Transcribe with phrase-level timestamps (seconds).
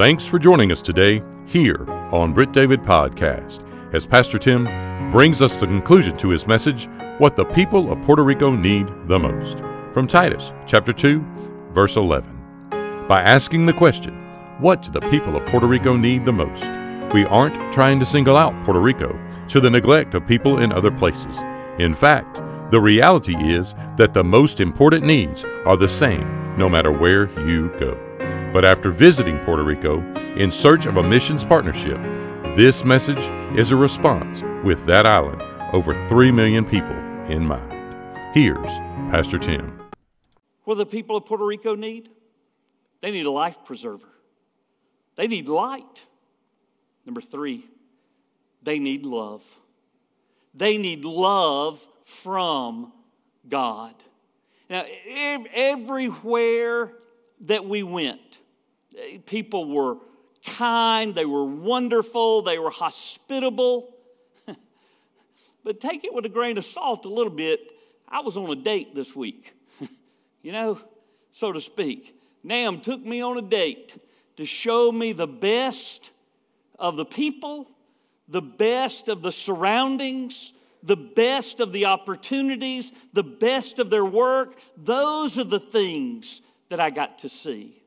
[0.00, 4.64] Thanks for joining us today here on Britt David Podcast as Pastor Tim
[5.10, 6.88] brings us the conclusion to his message
[7.18, 9.58] What the People of Puerto Rico Need the Most
[9.92, 11.22] from Titus chapter 2,
[11.72, 12.30] verse 11.
[13.08, 14.14] By asking the question,
[14.58, 16.64] What do the people of Puerto Rico need the most?
[17.12, 20.90] We aren't trying to single out Puerto Rico to the neglect of people in other
[20.90, 21.42] places.
[21.78, 22.40] In fact,
[22.70, 27.68] the reality is that the most important needs are the same no matter where you
[27.78, 28.09] go.
[28.52, 30.00] But after visiting Puerto Rico
[30.34, 31.98] in search of a missions partnership,
[32.56, 33.24] this message
[33.56, 35.40] is a response with that island,
[35.72, 36.96] over 3 million people
[37.28, 37.72] in mind.
[38.34, 38.72] Here's
[39.12, 39.80] Pastor Tim.
[40.64, 42.08] What do the people of Puerto Rico need?
[43.00, 44.08] They need a life preserver.
[45.14, 46.04] They need light.
[47.06, 47.66] Number three,
[48.62, 49.44] they need love.
[50.54, 52.92] They need love from
[53.48, 53.94] God.
[54.68, 54.84] Now,
[55.54, 56.92] everywhere
[57.42, 58.39] that we went,
[59.26, 59.96] people were
[60.44, 63.94] kind, they were wonderful, they were hospitable.
[65.64, 67.60] but take it with a grain of salt a little bit.
[68.08, 69.54] I was on a date this week,
[70.42, 70.80] you know,
[71.32, 72.16] so to speak.
[72.44, 73.96] NAMB took me on a date
[74.36, 76.10] to show me the best
[76.78, 77.68] of the people,
[78.28, 80.52] the best of the surroundings,
[80.82, 84.58] the best of the opportunities, the best of their work.
[84.76, 87.82] Those are the things that I got to see.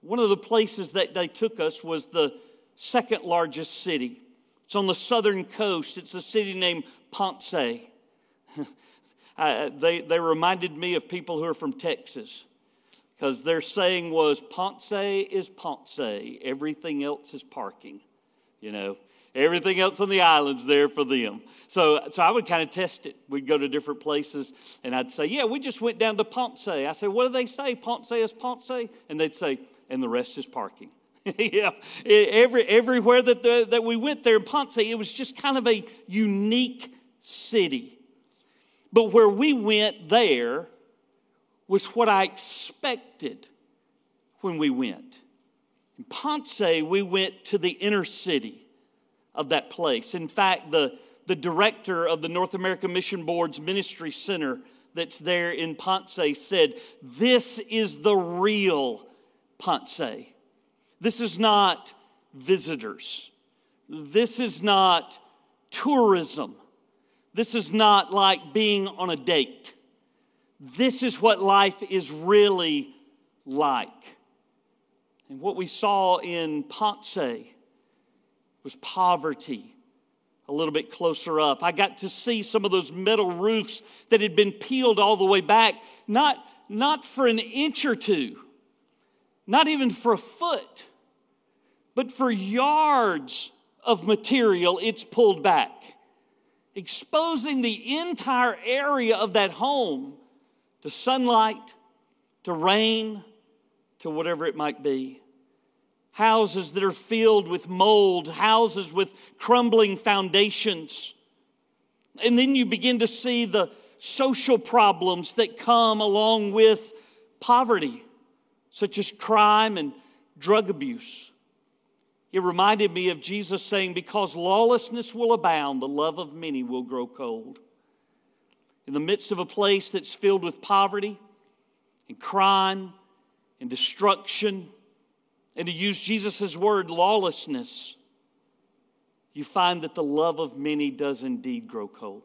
[0.00, 2.32] One of the places that they took us was the
[2.76, 4.22] second largest city.
[4.66, 5.98] It's on the southern coast.
[5.98, 7.54] It's a city named Ponce.
[9.38, 12.44] I, they, they reminded me of people who are from Texas
[13.16, 15.98] because their saying was Ponce is Ponce,
[16.42, 18.00] everything else is parking.
[18.60, 18.96] You know,
[19.34, 21.42] everything else on the island's there for them.
[21.68, 23.16] So, so I would kind of test it.
[23.28, 24.52] We'd go to different places
[24.84, 26.66] and I'd say, Yeah, we just went down to Ponce.
[26.68, 27.74] I said, What do they say?
[27.74, 28.70] Ponce is Ponce?
[29.08, 30.90] And they'd say, and the rest is parking.
[31.38, 31.70] yeah,
[32.06, 35.66] every, everywhere that, the, that we went there in Ponce, it was just kind of
[35.66, 37.98] a unique city.
[38.92, 40.68] But where we went there
[41.66, 43.46] was what I expected
[44.40, 45.18] when we went.
[45.98, 48.66] In Ponce, we went to the inner city
[49.34, 50.14] of that place.
[50.14, 54.60] In fact, the, the director of the North American Mission Board's Ministry Center
[54.94, 59.06] that's there in Ponce said, This is the real
[59.58, 60.00] Ponce.
[61.00, 61.92] This is not
[62.34, 63.30] visitors.
[63.88, 65.18] This is not
[65.70, 66.56] tourism.
[67.34, 69.74] This is not like being on a date.
[70.60, 72.94] This is what life is really
[73.46, 73.88] like.
[75.28, 77.18] And what we saw in Ponce
[78.62, 79.74] was poverty
[80.48, 81.62] a little bit closer up.
[81.62, 85.24] I got to see some of those metal roofs that had been peeled all the
[85.24, 85.74] way back,
[86.06, 88.38] not, not for an inch or two,
[89.48, 90.84] not even for a foot,
[91.94, 93.50] but for yards
[93.82, 95.72] of material, it's pulled back,
[96.74, 100.12] exposing the entire area of that home
[100.82, 101.74] to sunlight,
[102.44, 103.24] to rain,
[104.00, 105.22] to whatever it might be.
[106.12, 111.14] Houses that are filled with mold, houses with crumbling foundations.
[112.22, 116.92] And then you begin to see the social problems that come along with
[117.40, 118.04] poverty
[118.70, 119.92] such as crime and
[120.38, 121.32] drug abuse.
[122.32, 126.82] It reminded me of Jesus saying, Because lawlessness will abound, the love of many will
[126.82, 127.58] grow cold.
[128.86, 131.18] In the midst of a place that's filled with poverty
[132.08, 132.92] and crime
[133.60, 134.68] and destruction,
[135.56, 137.96] and to use Jesus' word, lawlessness,
[139.34, 142.22] you find that the love of many does indeed grow cold.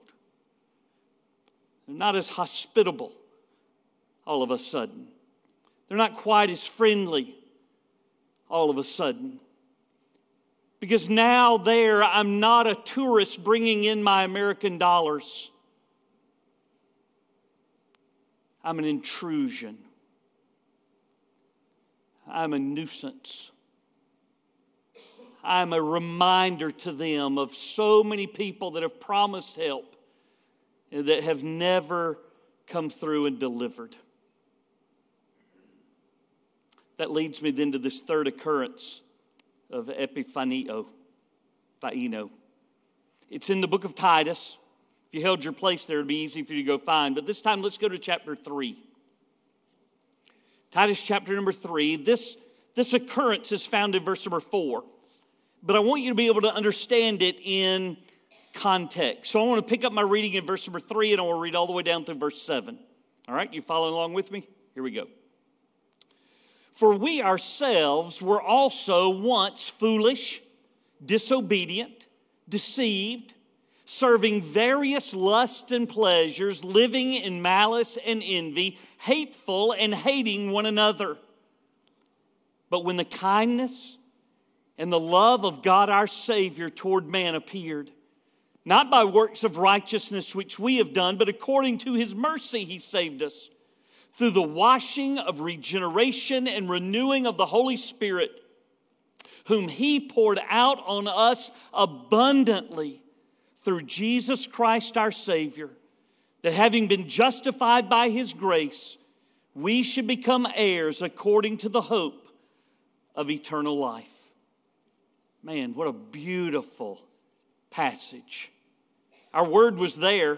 [1.87, 3.11] They're not as hospitable
[4.25, 5.07] all of a sudden.
[5.87, 7.35] They're not quite as friendly
[8.49, 9.39] all of a sudden.
[10.79, 15.49] Because now, there, I'm not a tourist bringing in my American dollars.
[18.63, 19.77] I'm an intrusion.
[22.29, 23.51] I'm a nuisance.
[25.43, 29.95] I'm a reminder to them of so many people that have promised help
[30.91, 32.19] that have never
[32.67, 33.95] come through and delivered.
[36.97, 39.01] That leads me then to this third occurrence
[39.71, 40.85] of epiphanio,
[41.81, 42.29] phaino.
[43.29, 44.57] It's in the book of Titus.
[45.07, 47.15] If you held your place there, it'd be easy for you to go find.
[47.15, 48.77] But this time, let's go to chapter 3.
[50.71, 51.97] Titus chapter number 3.
[51.97, 52.37] This,
[52.75, 54.83] this occurrence is found in verse number 4.
[55.63, 57.97] But I want you to be able to understand it in
[58.53, 59.31] context.
[59.31, 61.33] So I want to pick up my reading in verse number 3 and I to
[61.33, 62.77] read all the way down through verse 7.
[63.27, 64.47] All right, you following along with me?
[64.73, 65.07] Here we go.
[66.73, 70.41] For we ourselves were also once foolish,
[71.05, 72.07] disobedient,
[72.49, 73.33] deceived,
[73.85, 81.17] serving various lusts and pleasures, living in malice and envy, hateful and hating one another.
[82.71, 83.99] But when the kindness
[84.79, 87.91] and the love of God our Savior toward man appeared,
[88.65, 92.79] not by works of righteousness which we have done, but according to his mercy he
[92.79, 93.49] saved us
[94.15, 98.31] through the washing of regeneration and renewing of the Holy Spirit,
[99.45, 103.01] whom He poured out on us abundantly
[103.63, 105.69] through Jesus Christ our Savior,
[106.43, 108.97] that having been justified by His grace,
[109.55, 112.27] we should become heirs according to the hope
[113.15, 114.09] of eternal life.
[115.41, 117.01] Man, what a beautiful
[117.69, 118.51] passage.
[119.33, 120.37] Our word was there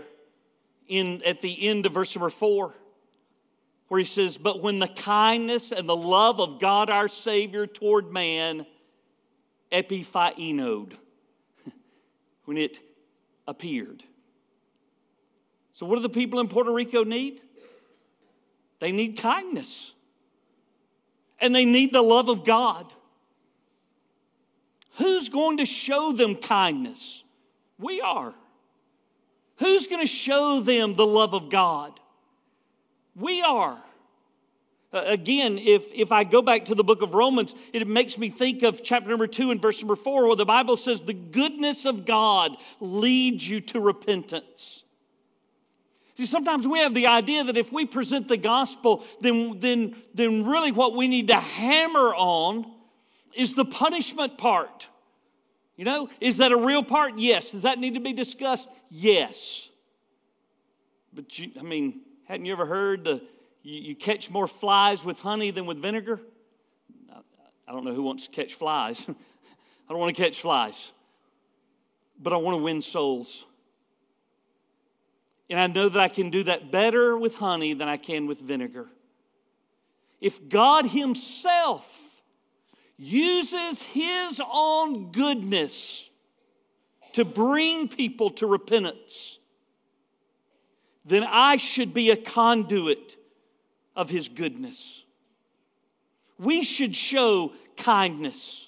[0.88, 2.74] in, at the end of verse number four
[3.88, 8.12] where he says, But when the kindness and the love of God our Savior toward
[8.12, 8.66] man
[9.72, 10.94] epiphainode,
[12.46, 12.80] when it
[13.48, 14.04] appeared.
[15.74, 17.42] So, what do the people in Puerto Rico need?
[18.80, 19.92] They need kindness.
[21.40, 22.92] And they need the love of God.
[24.98, 27.24] Who's going to show them kindness?
[27.78, 28.34] We are.
[29.58, 32.00] Who's going to show them the love of God?
[33.16, 33.82] We are.
[34.94, 38.30] Uh, again, if, if I go back to the book of Romans, it makes me
[38.30, 41.86] think of chapter number two and verse number four, where the Bible says, The goodness
[41.86, 44.84] of God leads you to repentance.
[46.18, 50.46] See, sometimes we have the idea that if we present the gospel, then, then, then
[50.46, 52.72] really what we need to hammer on
[53.34, 54.88] is the punishment part.
[55.76, 57.18] You know, is that a real part?
[57.18, 57.52] Yes.
[57.52, 58.70] Does that need to be discussed?
[58.90, 59.68] Yes.
[61.14, 63.22] But you, I mean, Hadn't you ever heard the,
[63.64, 66.20] you, you catch more flies with honey than with vinegar?
[67.68, 69.06] I don't know who wants to catch flies.
[69.10, 70.92] I don't want to catch flies,
[72.20, 73.46] but I want to win souls.
[75.50, 78.40] And I know that I can do that better with honey than I can with
[78.40, 78.88] vinegar.
[80.20, 82.22] If God Himself
[82.98, 86.10] uses His own goodness
[87.14, 89.38] to bring people to repentance,
[91.06, 93.16] then I should be a conduit
[93.96, 95.04] of His goodness.
[96.38, 98.68] We should show kindness.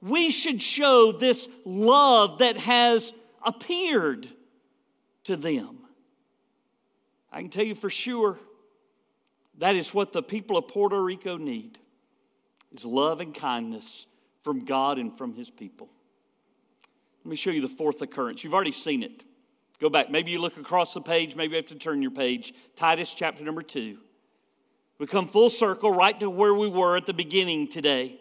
[0.00, 3.12] We should show this love that has
[3.44, 4.28] appeared
[5.24, 5.78] to them.
[7.30, 8.38] I can tell you for sure
[9.58, 11.78] that is what the people of Puerto Rico need
[12.72, 14.06] is love and kindness
[14.42, 15.88] from God and from his people.
[17.24, 18.42] Let me show you the fourth occurrence.
[18.42, 19.22] You've already seen it.
[19.82, 20.10] Go back.
[20.10, 21.34] Maybe you look across the page.
[21.34, 22.54] Maybe you have to turn your page.
[22.76, 23.98] Titus chapter number two.
[25.00, 28.20] We come full circle right to where we were at the beginning today.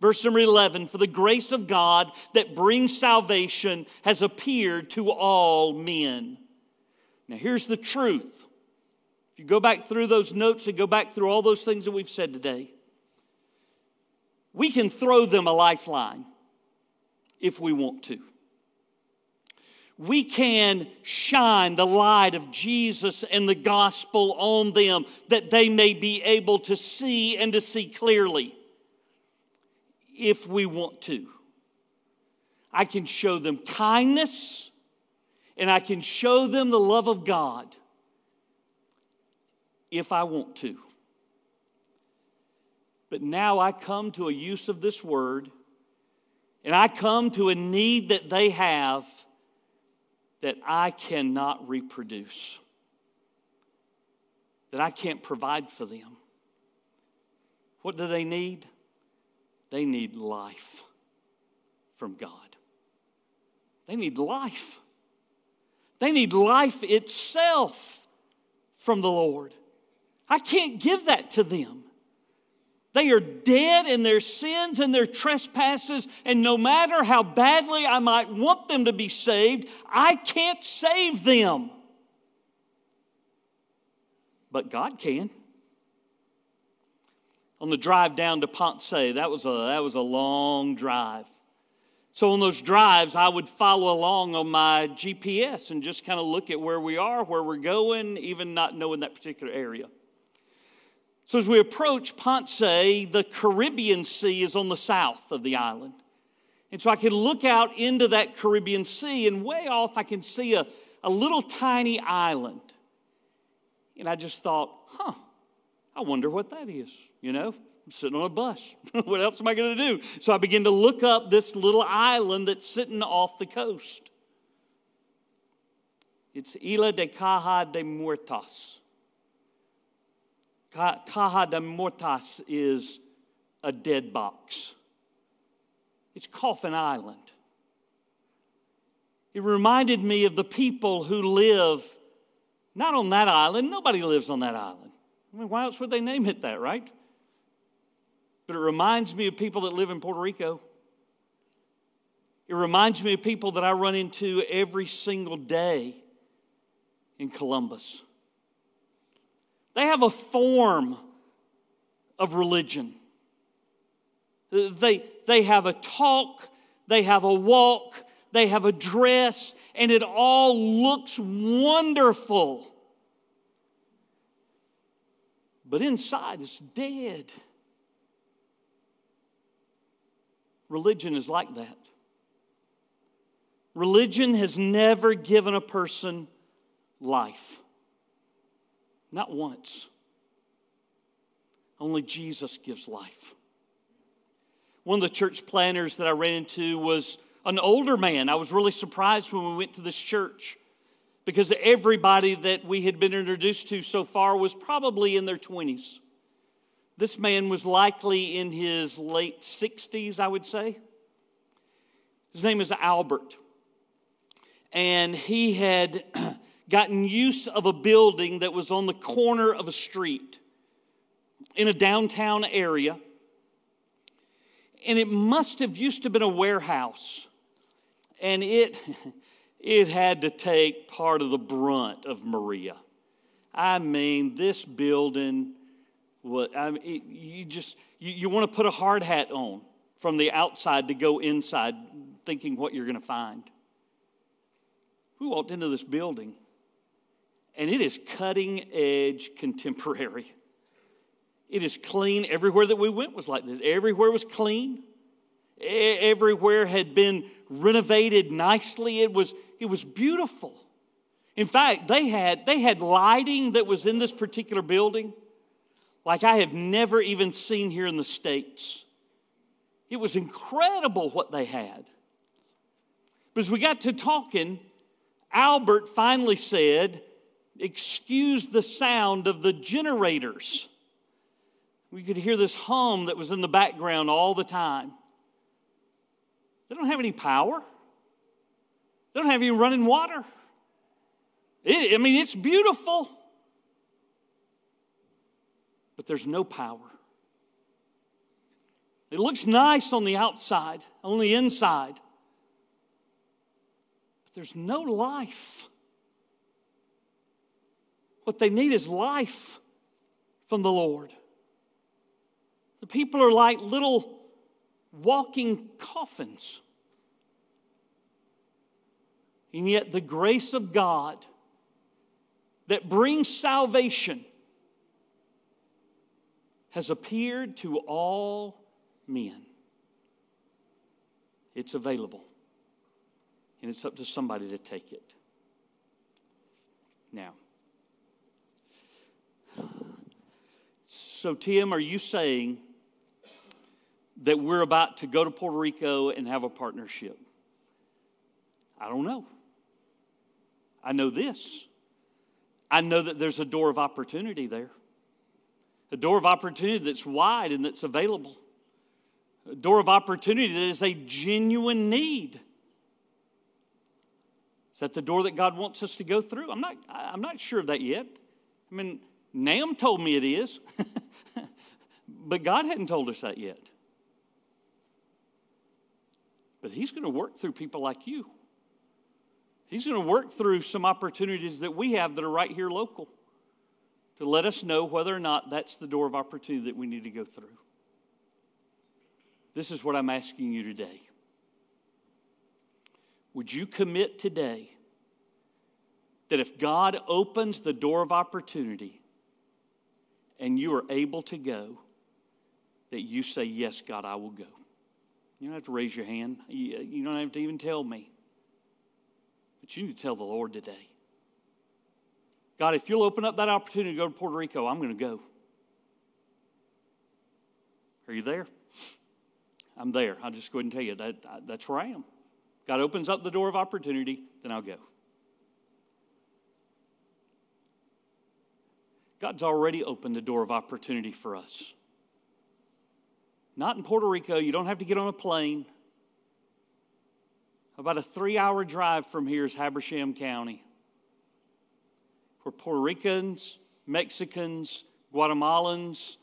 [0.00, 5.74] Verse number 11 For the grace of God that brings salvation has appeared to all
[5.74, 6.38] men.
[7.28, 8.42] Now, here's the truth.
[9.34, 11.92] If you go back through those notes and go back through all those things that
[11.92, 12.72] we've said today,
[14.52, 16.24] we can throw them a lifeline
[17.40, 18.18] if we want to
[20.00, 25.92] we can shine the light of Jesus and the gospel on them that they may
[25.92, 28.54] be able to see and to see clearly
[30.18, 31.26] if we want to.
[32.72, 34.70] I can show them kindness
[35.58, 37.66] and I can show them the love of God
[39.90, 40.78] if I want to.
[43.10, 45.50] But now I come to a use of this word
[46.64, 49.04] and I come to a need that they have
[50.42, 52.58] that I cannot reproduce,
[54.70, 56.16] that I can't provide for them.
[57.82, 58.66] What do they need?
[59.70, 60.82] They need life
[61.96, 62.56] from God.
[63.86, 64.78] They need life.
[65.98, 68.06] They need life itself
[68.76, 69.54] from the Lord.
[70.28, 71.84] I can't give that to them.
[72.92, 78.00] They are dead in their sins and their trespasses, and no matter how badly I
[78.00, 81.70] might want them to be saved, I can't save them.
[84.50, 85.30] But God can.
[87.60, 91.26] On the drive down to Ponce, that was a, that was a long drive.
[92.12, 96.26] So, on those drives, I would follow along on my GPS and just kind of
[96.26, 99.86] look at where we are, where we're going, even not knowing that particular area.
[101.30, 105.92] So, as we approach Ponce, the Caribbean Sea is on the south of the island.
[106.72, 110.22] And so I can look out into that Caribbean Sea, and way off, I can
[110.22, 110.66] see a,
[111.04, 112.62] a little tiny island.
[113.96, 115.14] And I just thought, huh,
[115.94, 117.54] I wonder what that is, you know?
[117.86, 118.74] I'm sitting on a bus.
[119.04, 120.02] what else am I going to do?
[120.20, 124.10] So I begin to look up this little island that's sitting off the coast.
[126.34, 128.79] It's Isla de Caja de Muertos.
[130.72, 133.00] Caja de Mortas is
[133.62, 134.72] a dead box.
[136.14, 137.18] It's Coffin Island.
[139.32, 141.84] It reminded me of the people who live
[142.74, 143.70] not on that island.
[143.70, 144.90] Nobody lives on that island.
[145.32, 146.88] I mean, why else would they name it that, right?
[148.46, 150.60] But it reminds me of people that live in Puerto Rico.
[152.48, 155.94] It reminds me of people that I run into every single day
[157.16, 158.02] in Columbus.
[159.74, 160.98] They have a form
[162.18, 162.94] of religion.
[164.50, 166.48] They, they have a talk,
[166.88, 172.66] they have a walk, they have a dress, and it all looks wonderful.
[175.64, 177.32] But inside it's dead.
[180.68, 181.78] Religion is like that.
[183.74, 186.26] Religion has never given a person
[187.00, 187.60] life.
[189.12, 189.86] Not once.
[191.78, 193.34] Only Jesus gives life.
[194.84, 198.28] One of the church planners that I ran into was an older man.
[198.28, 200.56] I was really surprised when we went to this church
[201.24, 205.98] because everybody that we had been introduced to so far was probably in their 20s.
[206.96, 210.78] This man was likely in his late 60s, I would say.
[212.32, 213.36] His name is Albert.
[214.72, 216.04] And he had
[216.70, 220.38] gotten use of a building that was on the corner of a street
[221.56, 222.98] in a downtown area.
[224.86, 227.26] And it must have used to have been a warehouse.
[228.20, 228.78] And it,
[229.60, 232.76] it had to take part of the brunt of Maria.
[233.52, 235.54] I mean, this building,
[236.22, 239.60] what I mean, it, you just you, you want to put a hard hat on
[239.96, 241.74] from the outside to go inside,
[242.24, 243.42] thinking what you're going to find.
[245.18, 246.32] We walked into this building,
[247.56, 250.32] and it is cutting edge contemporary.
[251.48, 252.26] It is clean.
[252.30, 253.60] Everywhere that we went was like this.
[253.62, 254.84] Everywhere was clean.
[255.60, 259.00] Everywhere had been renovated nicely.
[259.00, 260.54] It was, it was beautiful.
[261.36, 265.12] In fact, they had, they had lighting that was in this particular building
[266.04, 268.84] like I have never even seen here in the States.
[269.88, 271.84] It was incredible what they had.
[273.34, 274.60] But as we got to talking,
[275.32, 277.02] Albert finally said,
[277.60, 280.66] Excuse the sound of the generators.
[281.90, 284.92] We could hear this hum that was in the background all the time.
[286.68, 287.60] They don't have any power.
[289.12, 290.24] They don't have any running water.
[291.64, 293.10] It, I mean, it's beautiful,
[295.96, 296.78] but there's no power.
[299.10, 301.94] It looks nice on the outside, on the inside,
[304.24, 305.66] but there's no life.
[308.24, 309.58] What they need is life
[310.46, 311.12] from the Lord.
[312.80, 314.20] The people are like little
[314.92, 316.60] walking coffins.
[319.52, 321.24] And yet, the grace of God
[322.68, 324.24] that brings salvation
[326.70, 328.60] has appeared to all
[329.08, 329.42] men.
[331.54, 332.24] It's available,
[333.60, 335.14] and it's up to somebody to take it.
[337.12, 337.32] Now,
[341.20, 342.56] so Tim, are you saying
[344.22, 347.18] that we're about to go to Puerto Rico and have a partnership?
[348.80, 349.26] I don't know.
[350.82, 351.66] I know this.
[352.70, 354.70] I know that there's a door of opportunity there,
[355.92, 358.38] a door of opportunity that's wide and that's available,
[359.50, 362.40] a door of opportunity that is a genuine need.
[364.72, 366.50] Is that the door that God wants us to go through?
[366.50, 368.06] I'm not, I'm not sure of that yet.
[368.72, 369.00] I mean,
[369.34, 370.60] NAMB told me it is,
[372.08, 373.58] but God hadn't told us that yet.
[376.62, 378.26] But He's going to work through people like you.
[379.68, 383.08] He's going to work through some opportunities that we have that are right here local
[384.18, 387.04] to let us know whether or not that's the door of opportunity that we need
[387.04, 387.56] to go through.
[389.54, 391.02] This is what I'm asking you today.
[393.32, 394.70] Would you commit today
[396.28, 398.99] that if God opens the door of opportunity
[400.40, 401.78] and you are able to go,
[402.90, 404.46] that you say, Yes, God, I will go?
[405.38, 406.38] You don't have to raise your hand.
[406.48, 408.10] You don't have to even tell me.
[409.60, 410.88] But you need to tell the Lord today
[412.58, 415.04] God, if you'll open up that opportunity to go to Puerto Rico, I'm going to
[415.04, 415.20] go.
[418.06, 418.46] Are you there?
[419.78, 420.18] I'm there.
[420.22, 421.14] I'll just go ahead and tell you that
[421.46, 422.04] that's where I am.
[422.68, 424.76] God opens up the door of opportunity, then I'll go.
[429.20, 431.74] God's already opened the door of opportunity for us.
[433.56, 435.66] Not in Puerto Rico, you don't have to get on a plane.
[437.76, 440.64] About a three hour drive from here is Habersham County,
[442.42, 444.84] where Puerto Ricans, Mexicans,
[445.14, 446.16] Guatemalans,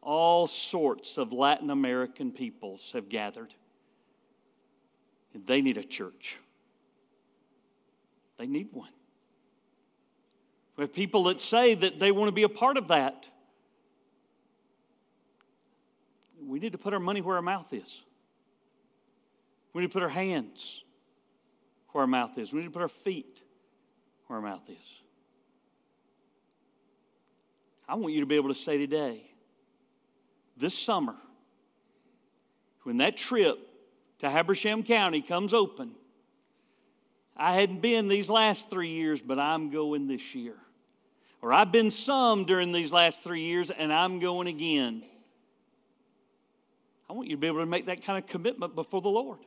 [0.00, 3.54] all sorts of Latin American peoples have gathered.
[5.34, 6.38] And they need a church.
[8.38, 8.90] They need one.
[10.82, 13.26] Have people that say that they want to be a part of that.
[16.44, 18.02] We need to put our money where our mouth is.
[19.72, 20.82] We need to put our hands
[21.92, 22.52] where our mouth is.
[22.52, 23.40] We need to put our feet
[24.26, 25.02] where our mouth is.
[27.88, 29.22] I want you to be able to say today,
[30.56, 31.14] this summer,
[32.82, 33.56] when that trip
[34.18, 35.92] to Habersham County comes open,
[37.36, 40.56] I hadn't been these last three years, but I'm going this year.
[41.42, 45.02] Or I've been some during these last three years, and I'm going again.
[47.10, 49.40] I want you to be able to make that kind of commitment before the Lord.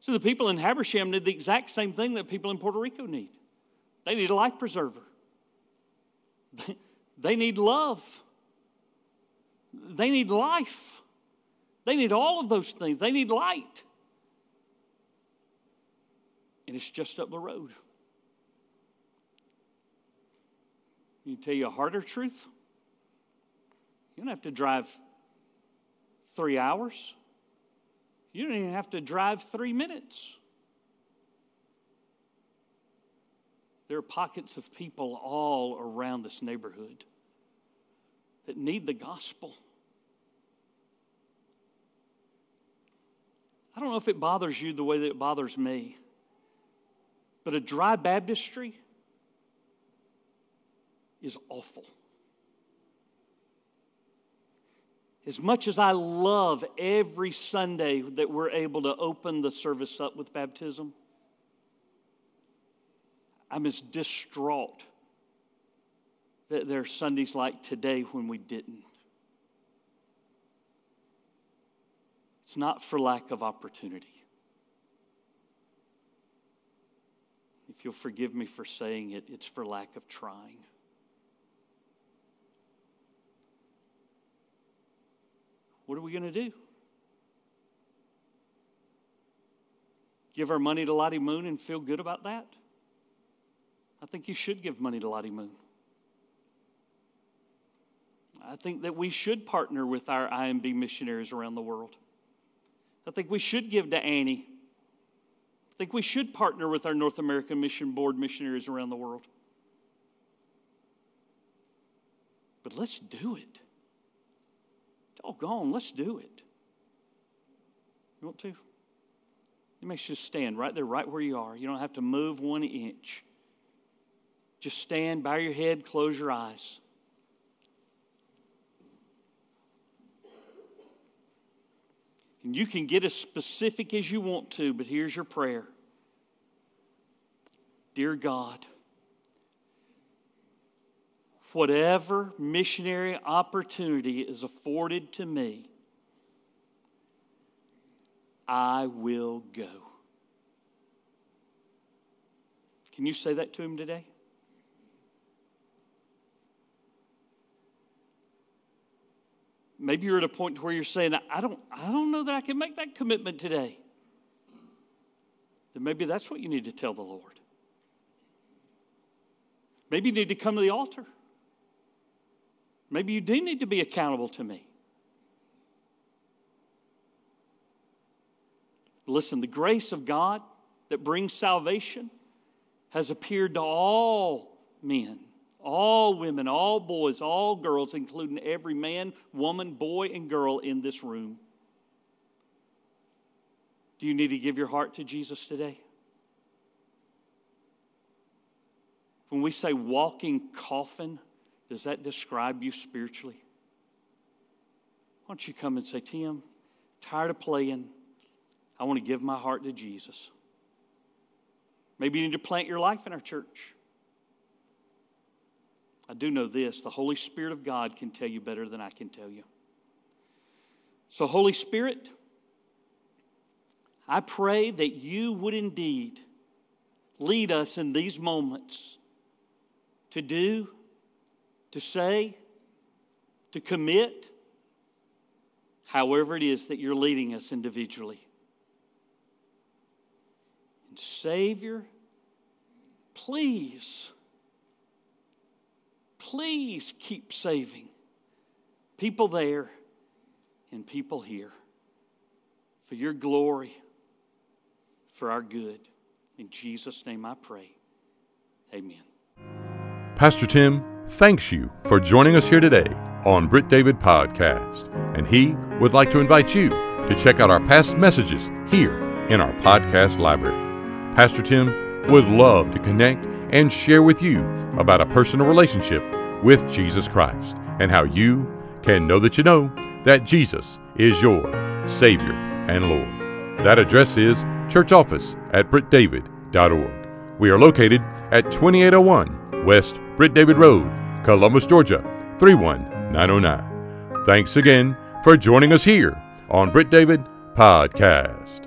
[0.00, 3.06] So the people in Habersham need the exact same thing that people in Puerto Rico
[3.06, 3.30] need.
[4.04, 5.02] They need a life preserver.
[7.18, 8.02] They need love.
[9.72, 11.00] They need life.
[11.86, 12.98] They need all of those things.
[12.98, 13.82] They need light.
[16.66, 17.70] And it's just up the road.
[21.26, 22.46] You tell you a harder truth?
[24.14, 24.88] You don't have to drive
[26.36, 27.14] three hours.
[28.32, 30.36] You don't even have to drive three minutes.
[33.88, 37.04] There are pockets of people all around this neighborhood
[38.46, 39.54] that need the gospel.
[43.76, 45.98] I don't know if it bothers you the way that it bothers me,
[47.42, 48.78] but a dry baptistry
[51.22, 51.84] is awful.
[55.26, 60.14] As much as I love every Sunday that we're able to open the service up
[60.14, 60.92] with baptism,
[63.50, 64.84] I'm as distraught
[66.48, 68.84] that there are Sundays like today when we didn't.
[72.44, 74.06] It's not for lack of opportunity.
[77.68, 80.58] If you'll forgive me for saying it, it's for lack of trying.
[85.86, 86.52] What are we going to do?
[90.34, 92.46] Give our money to Lottie Moon and feel good about that?
[94.02, 95.50] I think you should give money to Lottie Moon.
[98.46, 101.96] I think that we should partner with our IMB missionaries around the world.
[103.06, 104.46] I think we should give to Annie.
[104.48, 109.26] I think we should partner with our North American Mission Board missionaries around the world.
[112.62, 113.60] But let's do it.
[115.26, 116.42] Oh, Doggone, let's do it.
[118.20, 118.54] You want to?
[119.80, 121.56] You may just stand right there, right where you are.
[121.56, 123.24] You don't have to move one inch.
[124.60, 126.80] Just stand, bow your head, close your eyes.
[132.42, 135.64] And you can get as specific as you want to, but here's your prayer
[137.94, 138.64] Dear God,
[141.56, 145.70] whatever missionary opportunity is afforded to me,
[148.46, 149.70] I will go.
[152.94, 154.04] Can you say that to him today?
[159.78, 162.42] Maybe you're at a point where you're saying, I don't, I don't know that I
[162.42, 163.78] can make that commitment today.
[165.72, 167.40] Then maybe that's what you need to tell the Lord.
[169.90, 171.06] Maybe you need to come to the altar.
[172.90, 174.66] Maybe you do need to be accountable to me.
[179.06, 180.42] Listen, the grace of God
[180.88, 182.10] that brings salvation
[182.90, 185.18] has appeared to all men
[185.66, 191.02] all women, all boys, all girls, including every man, woman, boy, and girl in this
[191.02, 191.38] room.
[193.98, 195.80] Do you need to give your heart to Jesus today?
[199.28, 201.18] When we say walking coffin,
[201.68, 203.36] does that describe you spiritually?
[205.24, 206.42] Why don't you come and say, Tim,
[207.00, 207.86] tired of playing.
[208.78, 210.28] I want to give my heart to Jesus.
[211.98, 213.74] Maybe you need to plant your life in our church.
[216.08, 218.90] I do know this the Holy Spirit of God can tell you better than I
[218.90, 219.42] can tell you.
[221.08, 222.08] So, Holy Spirit,
[224.08, 226.20] I pray that you would indeed
[227.18, 228.98] lead us in these moments
[230.10, 230.68] to do,
[231.76, 232.34] to say,
[233.52, 234.24] to commit,
[235.84, 238.26] however it is that you're leading us individually.
[240.88, 241.84] And Savior,
[243.12, 244.10] please,
[246.16, 247.90] please keep saving
[248.96, 249.70] people there
[250.72, 251.52] and people here
[252.86, 253.76] for your glory,
[255.12, 255.80] for our good.
[256.38, 257.70] In Jesus' name I pray.
[258.72, 259.04] Amen.
[260.16, 262.86] Pastor Tim thanks you for joining us here today
[263.24, 267.60] on Britt David Podcast, and he would like to invite you to check out our
[267.60, 268.96] past messages here
[269.28, 270.56] in our podcast library.
[271.14, 271.66] Pastor Tim
[272.10, 274.40] would love to connect and share with you
[274.78, 276.02] about a personal relationship
[276.42, 278.46] with Jesus Christ and how you
[278.82, 279.70] can know that you know
[280.04, 281.42] that Jesus is your
[281.88, 282.32] Savior
[282.68, 283.64] and Lord.
[283.64, 287.38] That address is church office at brittdavid.org.
[287.38, 290.88] We are located at 2801 West Britt David Road,
[291.24, 291.98] Columbus, Georgia
[292.38, 294.24] 31909.
[294.24, 296.16] Thanks again for joining us here
[296.48, 297.24] on Britt David
[297.54, 298.65] Podcast.